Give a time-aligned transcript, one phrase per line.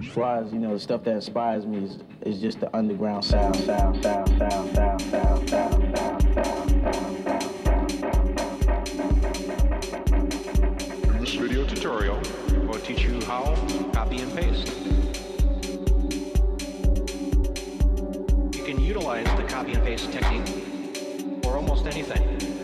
[0.00, 3.22] As far as, you know, the stuff that inspires me is, is just the underground
[3.22, 6.70] sound, sound, sound, sound, sound, sound, sound, sound,
[11.20, 12.16] This video tutorial
[12.66, 13.54] will teach you how
[13.92, 14.72] copy and paste.
[18.56, 20.48] You can utilize the copy and paste technique
[21.42, 22.59] for almost anything.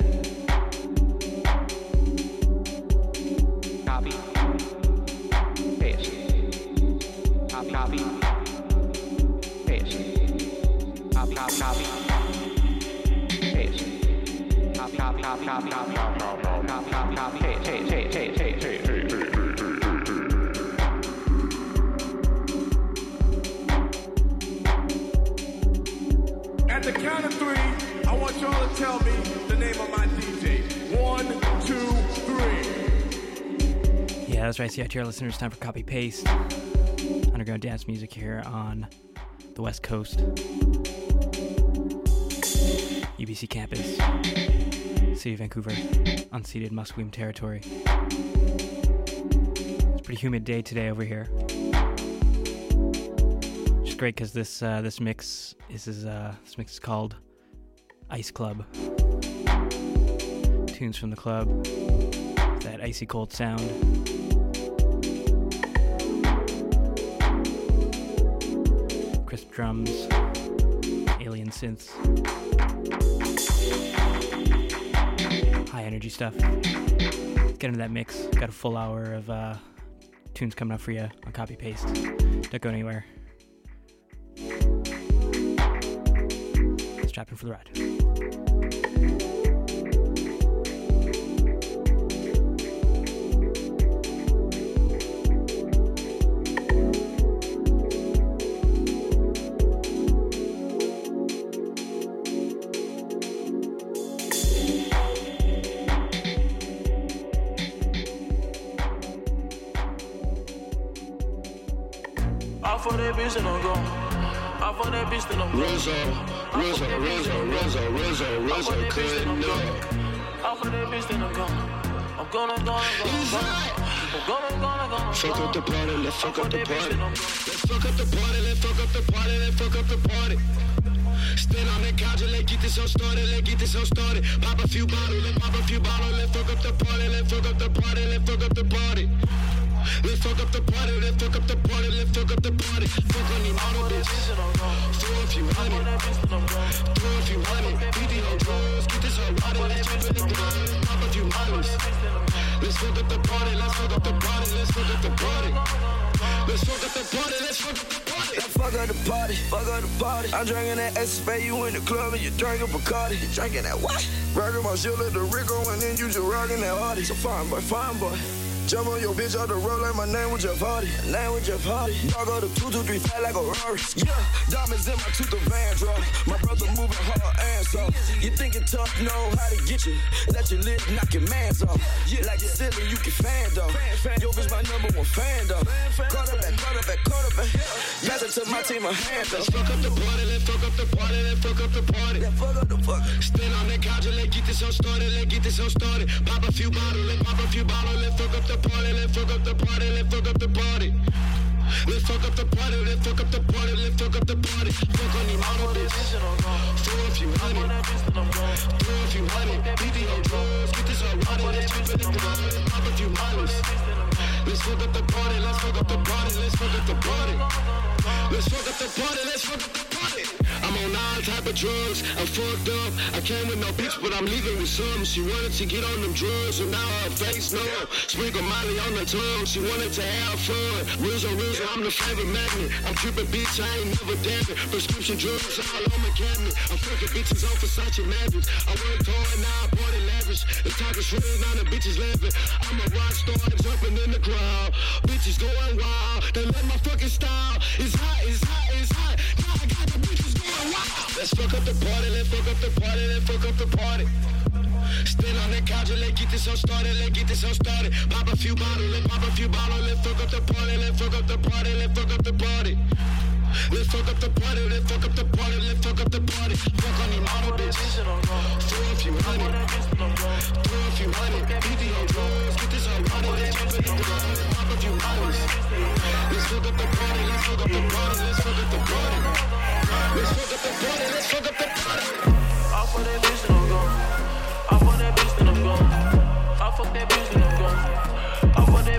[34.46, 35.36] That's right, CITR listeners.
[35.36, 36.26] Time for copy paste.
[37.32, 38.86] Underground dance music here on
[39.54, 40.20] the West Coast.
[43.18, 43.96] UBC campus,
[45.18, 47.62] City of Vancouver, unceded Musqueam territory.
[47.64, 51.24] It's a pretty humid day today over here.
[53.80, 57.16] Which is great because this uh, this mix this is uh, this mix is called
[58.10, 58.66] Ice Club.
[60.66, 61.64] Tunes from the club,
[62.64, 63.62] that icy cold sound.
[69.24, 70.06] crisp drums,
[71.50, 71.90] synths,
[75.68, 76.34] high energy stuff.
[77.58, 78.26] Get into that mix.
[78.26, 79.54] Got a full hour of uh,
[80.34, 81.86] tunes coming up for you on copy paste.
[81.94, 83.04] Don't go anywhere.
[87.06, 88.45] Strap in for the ride.
[112.90, 113.84] For that bitch and I'm gone.
[114.62, 115.60] I for that bitch and I'm gone.
[115.60, 115.90] Rizzo,
[116.54, 119.74] Rizzo, Rizzo, Rizzo, Rizzo, Rizzo, couldn't do it.
[120.44, 121.50] I for that bitch and I'm gone.
[122.16, 123.86] I'm gonna, gonna, gonna, gonna.
[124.06, 126.94] I'm gonna, gonna, gonna, Fuck up the party, let's fuck up the party.
[126.94, 130.36] Let's fuck up the party, let's fuck up the party, let's fuck up the party.
[131.36, 134.24] Stand on the couch and let's get this all started, let's get this all started.
[134.40, 137.32] Pop a few bottles, let's pop a few bottles, let's fuck up the party, let's
[137.32, 139.10] fuck up the party, let's fuck up the party.
[140.04, 142.86] Let's fuck up the party, let's fuck up the party, let's fuck up the party.
[142.86, 144.08] Fuck on the model, bitch.
[144.98, 145.84] Throw a few hundred,
[146.26, 147.74] throw a few hundred.
[147.94, 151.24] BD on drugs, get this all rotted, let's jump in the blood, pop a few
[151.24, 151.70] models.
[152.62, 155.50] Let's fuck up the party, let's fuck up the party, let's fuck up the party.
[156.48, 158.34] Let's fuck up the party, let's fuck up the party.
[158.36, 160.28] Let's fuck up the party, fuck up the party.
[160.32, 163.20] I'm drinking that Escape, you in the club and you drinking Bacardi.
[163.20, 164.00] You drinking that what?
[164.34, 167.04] Rockin' my shit the Rico and then you just rockin' that Hardy.
[167.04, 168.16] So fine boy, fine boy.
[168.66, 170.90] Jump on your bitch out the road like my name was Jeff Hardy.
[171.06, 171.94] Name was Jeff Hardy.
[172.10, 173.78] Dog go to 223 fat like a Rari.
[173.94, 174.10] Yeah,
[174.50, 175.94] diamonds in my tooth of Van draw.
[176.26, 177.82] My brother moving hard and so.
[178.20, 179.96] You thinking tough, know how to get you.
[180.32, 181.80] Let your lip knock your mans off.
[182.08, 183.70] Yeah, like you silly, you can fan though.
[184.20, 185.62] Yo, bitch, my number one fan though.
[186.08, 187.50] Quarterback, quarterback, quarterback.
[188.06, 189.38] Pass it to my team, a hand though.
[189.38, 192.20] Let's fuck up the party, let's fuck up the party, let's fuck up the party.
[192.20, 193.02] Yeah, fuck up the fuck.
[193.22, 196.08] Stand on the couch and let's get this all started, let's get this all started.
[196.24, 199.12] Pop a few bottles, let's pop a few bottles, let's fuck up the party, let's
[199.16, 200.94] fuck up the party, let's fuck up the party.
[201.86, 204.70] Let's fuck up the party, let's fuck up the party, let's fuck up the party.
[204.70, 205.92] Fuck on the model, bitch.
[206.84, 207.70] Throw a few hundred,
[208.80, 209.60] throw a few hundred.
[209.78, 212.38] BD on drugs, get this all rotted, let's jump in the club,
[212.70, 213.54] pop a few models.
[214.46, 217.36] Let's fuck up the party, let's fuck up the party, let's fuck up the party.
[218.30, 220.24] Let's fuck up the party, let's fuck up the party.
[220.66, 222.90] I'm on all type of drugs, I'm fucked up.
[223.14, 225.06] I came with no bitch, but I'm leaving with some.
[225.06, 227.62] She wanted to get on them drugs, so now her face no.
[228.10, 230.82] Sprinkle Molly on the tongue, she wanted to have fun.
[230.98, 232.74] Rizzo, Rizzo, I'm the favorite magnet.
[232.82, 234.58] I'm tripping, bitch, I ain't never dancing.
[234.74, 236.54] Prescription drugs all on my cabinet.
[236.66, 238.50] I'm fucking bitches on Versace Mavericks.
[238.66, 240.42] I worked hard, now I bought it lavish.
[240.66, 242.34] The talking shit, now the bitches laughing.
[242.66, 244.74] I'm a rock star, jumping in the crowd.
[245.06, 247.54] Bitches going wild, they love my fucking style.
[247.78, 249.14] It's hot, it's hot, it's hot.
[251.16, 254.04] Let's fuck up the party, let's fuck up the party, let's fuck up the party.
[255.08, 257.90] Still on the couch, let's get this all started, let's get this all started.
[258.10, 261.00] Pop a few bottles, let's pop a few bottles, let's fuck up the party, let's
[261.00, 262.76] fuck up the party, let's fuck up the party.
[263.72, 266.54] Let's fuck up the party, let's fuck up the party, let's fuck up the party.
[266.54, 267.80] Fuck on your model bitch.
[267.80, 269.56] Throw a few hundred,
[269.96, 271.48] throw a few hundred.
[271.64, 274.40] BD on drugs, get this all water, let's jump in the drugs.
[274.52, 275.40] Pop a few bottles.
[276.28, 279.25] Let's fuck up the party, let's fuck up the party, let's fuck up the party.
[280.16, 280.24] I'm
[284.98, 285.84] that bitch, then I'm gone.
[286.58, 287.76] I fuck that bitch, then I'm gone.
[288.56, 288.95] I fuck that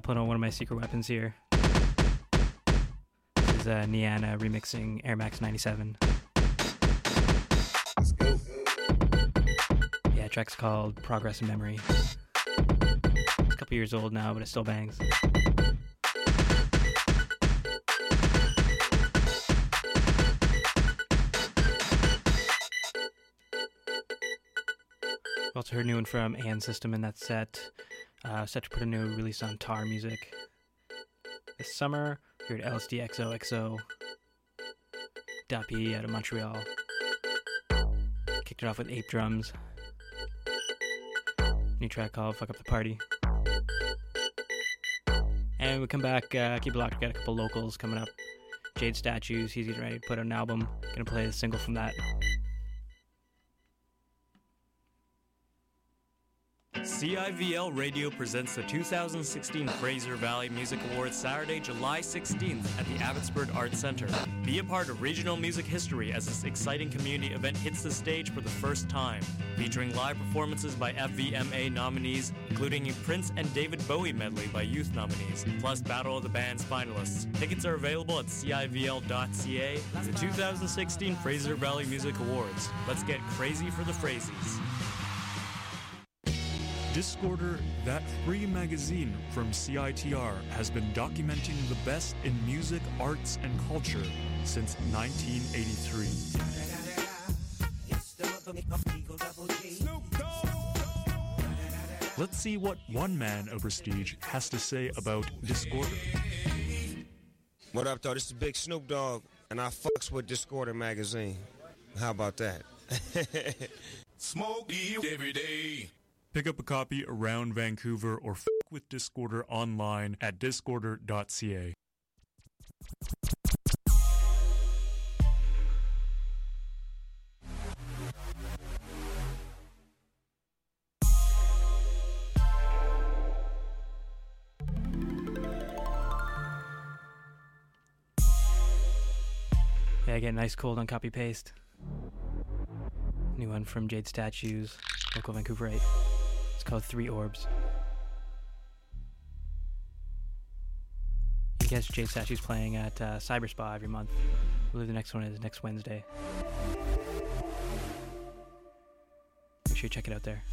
[0.00, 1.34] pulling on one of my secret weapons here.
[3.36, 5.96] This is uh, Niana remixing Air Max 97.
[7.98, 8.38] Let's go.
[10.14, 11.78] Yeah, track's called Progress in Memory.
[11.88, 12.16] It's
[13.38, 14.98] a couple years old now, but it still bangs.
[25.54, 27.70] Also heard new one from AN System in that set.
[28.24, 30.32] Uh, set to put a new release on Tar Music
[31.58, 32.20] this summer.
[32.46, 33.78] Here at LSD XOXO.
[35.48, 36.56] Dappy out of Montreal.
[38.44, 39.52] Kicked it off with Ape Drums.
[41.80, 42.98] New track called Fuck Up the Party.
[45.58, 48.08] And we come back, uh, keep it locked, got a couple locals coming up.
[48.76, 50.66] Jade Statues, he's getting ready to put out an album.
[50.92, 51.94] Gonna play the single from that.
[57.02, 63.50] CIVL Radio presents the 2016 Fraser Valley Music Awards Saturday, July 16th at the Abbotsford
[63.56, 64.06] Arts Center.
[64.44, 68.30] Be a part of regional music history as this exciting community event hits the stage
[68.30, 69.20] for the first time,
[69.56, 74.94] featuring live performances by FVMA nominees, including a Prince and David Bowie medley by youth
[74.94, 77.26] nominees, plus Battle of the Bands finalists.
[77.36, 79.80] Tickets are available at CIVL.ca.
[80.04, 82.68] The 2016 Fraser Valley Music Awards.
[82.86, 83.92] Let's get crazy for the
[86.92, 87.16] Frasies.
[87.16, 93.52] Discorder, that free magazine from CITR, has been documenting the best in music, arts, and
[93.68, 94.02] culture
[94.44, 96.08] since 1983.
[102.18, 105.98] Let's see what one man of prestige has to say about Discorder.
[107.72, 108.14] What up, though?
[108.14, 111.38] This is Big Snoop Dogg, and I fucks with Discorder magazine.
[111.98, 112.62] How about that?
[114.18, 114.70] Smoke
[115.10, 115.90] every day.
[116.32, 121.74] Pick up a copy around Vancouver or f with Discorder online at discorder.ca.
[140.06, 141.52] Yeah, get nice cold on copy paste.
[143.36, 144.78] New one from Jade Statues,
[145.14, 146.11] local Vancouverite.
[146.62, 147.48] It's called Three Orbs.
[151.60, 154.10] You catch Jade Statues playing at uh, Cyber Spa every month.
[154.12, 156.04] I believe the next one is next Wednesday.
[159.68, 160.44] Make sure you check it out there.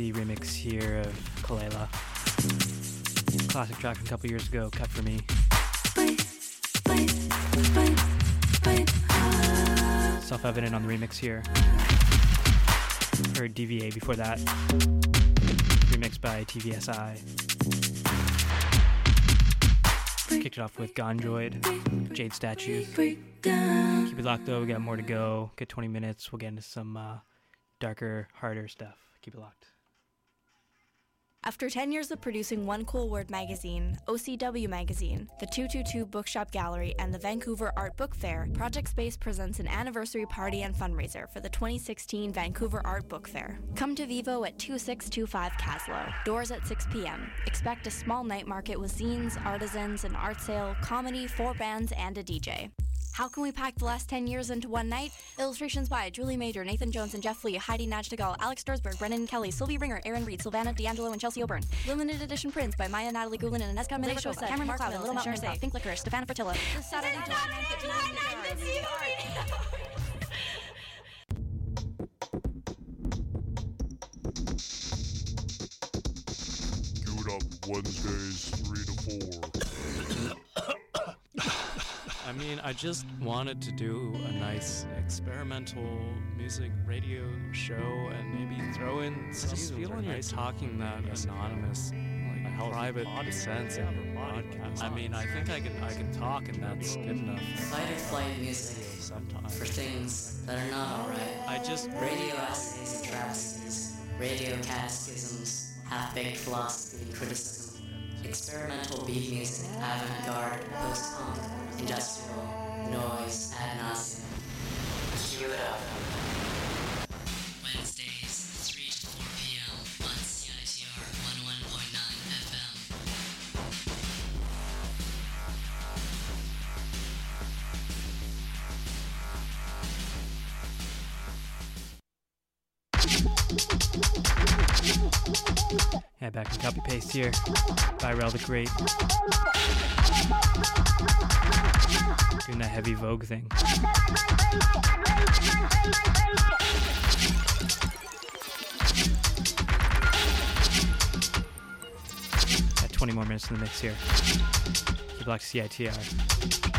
[0.00, 1.86] Remix here of Kelela.
[3.50, 5.20] Classic track from a couple years ago, cut for me.
[10.22, 11.42] Self evident on the remix here.
[13.36, 14.38] Heard DVA before that.
[15.90, 17.20] Remixed by TVSI.
[20.42, 22.88] Kicked it off with Gondroid, Jade Statues.
[22.94, 25.50] Keep it locked though, we got more to go.
[25.56, 27.18] Get 20 minutes, we'll get into some uh,
[27.80, 28.96] darker, harder stuff.
[29.20, 29.66] Keep it locked.
[31.42, 36.94] After 10 years of producing One Cool Word magazine, OCW magazine, the 222 Bookshop Gallery,
[36.98, 41.40] and the Vancouver Art Book Fair, Project Space presents an anniversary party and fundraiser for
[41.40, 43.58] the 2016 Vancouver Art Book Fair.
[43.74, 46.12] Come to Vivo at 2625 Kaslo.
[46.26, 47.30] Doors at 6 p.m.
[47.46, 52.18] Expect a small night market with zines, artisans, an art sale, comedy, four bands, and
[52.18, 52.70] a DJ.
[53.12, 55.12] How can we pack the last 10 years into one night?
[55.38, 59.50] Illustrations by Julie Major, Nathan Jones, and Jeff Lee, Heidi Najtegal, Alex Sturzberg, Brennan Kelly,
[59.50, 61.62] Sylvie Ringer, Aaron Reed, Savannah D'Angelo, and Chelsea Oburn.
[61.86, 65.60] Limited edition prints by Maya Natalie Gulen and Aneska Milesh, Cameron McLeod, Little Mountain Improv,
[65.60, 66.56] Pink Licorice, Stefana Fertilla.
[66.76, 67.18] This Saturday,
[77.04, 78.92] Queued up Wednesdays 3 to
[81.42, 81.69] 4.
[82.30, 85.82] I mean, I just wanted to do a nice experimental
[86.36, 92.70] music radio show and maybe throw in some are feeling you're talking that anonymous, like
[92.70, 94.80] private sense in your podcast.
[94.80, 97.42] I mean, I think I can I can talk and that's good enough.
[97.42, 101.18] Fight or flight music sometimes for things that are not alright.
[101.48, 107.86] I just radio essays and travesties, radio catechisms, half-baked philosophy and criticism,
[108.22, 112.44] experimental beat music, avant-garde, post-punk, industrial,
[112.90, 114.24] noise, ad nauseum.
[115.30, 115.80] Cue it up.
[117.64, 118.36] Wednesdays,
[118.68, 119.72] 3 to 4 p.m.
[120.04, 121.00] on CITR
[121.40, 121.96] 101.9
[122.48, 122.74] FM.
[136.20, 137.32] Yeah, back in copy paste here
[138.00, 138.68] by Rel the Great.
[142.46, 143.46] Doing that heavy Vogue thing.
[152.80, 153.94] Got 20 more minutes in the mix here.
[155.18, 156.69] Keep locked CITR.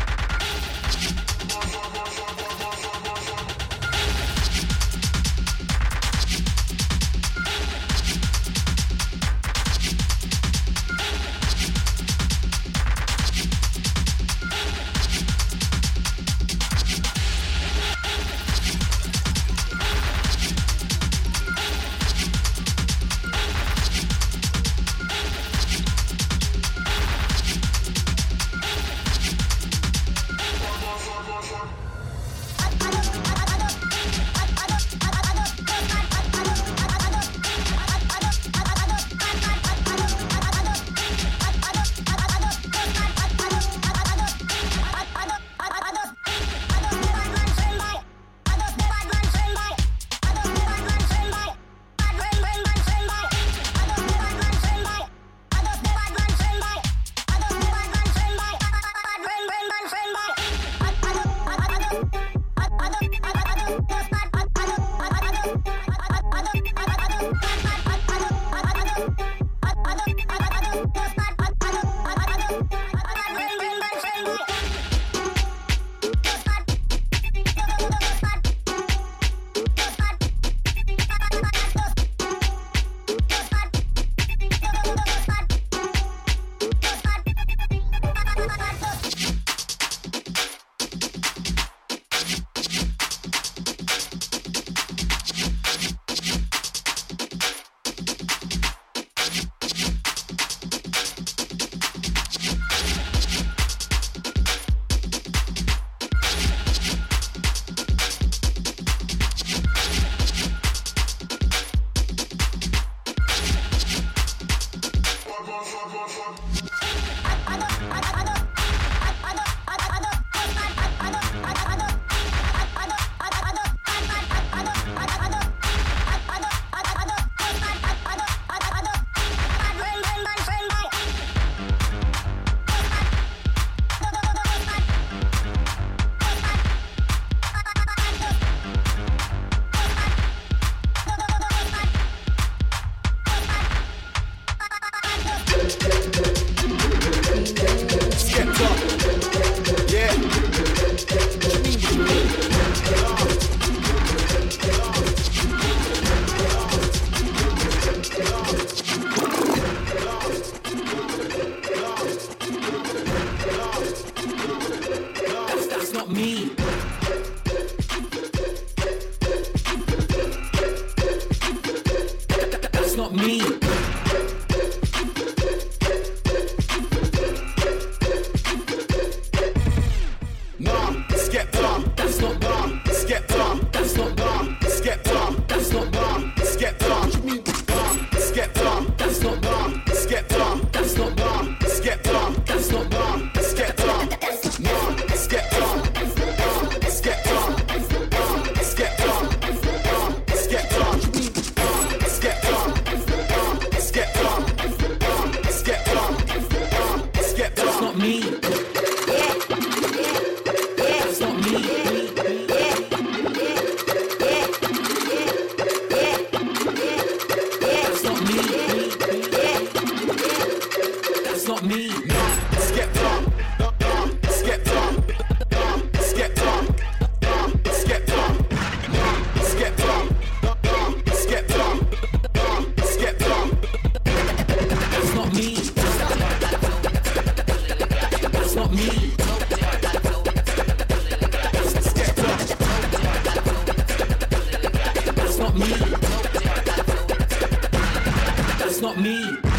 [245.42, 245.72] That's not me.
[248.58, 249.51] That's not me.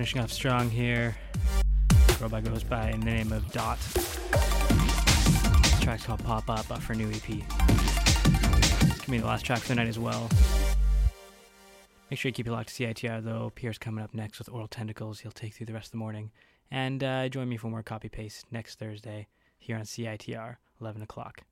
[0.00, 1.14] Finishing off strong here.
[2.22, 3.78] Robot goes by in the name of Dot.
[5.82, 7.28] Track's called Pop Up off her new EP.
[7.28, 7.46] It's
[9.04, 10.30] gonna be the last track for the night as well.
[12.10, 13.52] Make sure you keep it locked to CITR though.
[13.54, 15.20] Pierre's coming up next with Aural Tentacles.
[15.20, 16.30] He'll take through the rest of the morning.
[16.70, 19.28] And uh, join me for more copy paste next Thursday
[19.58, 21.42] here on CITR, 11 o'clock.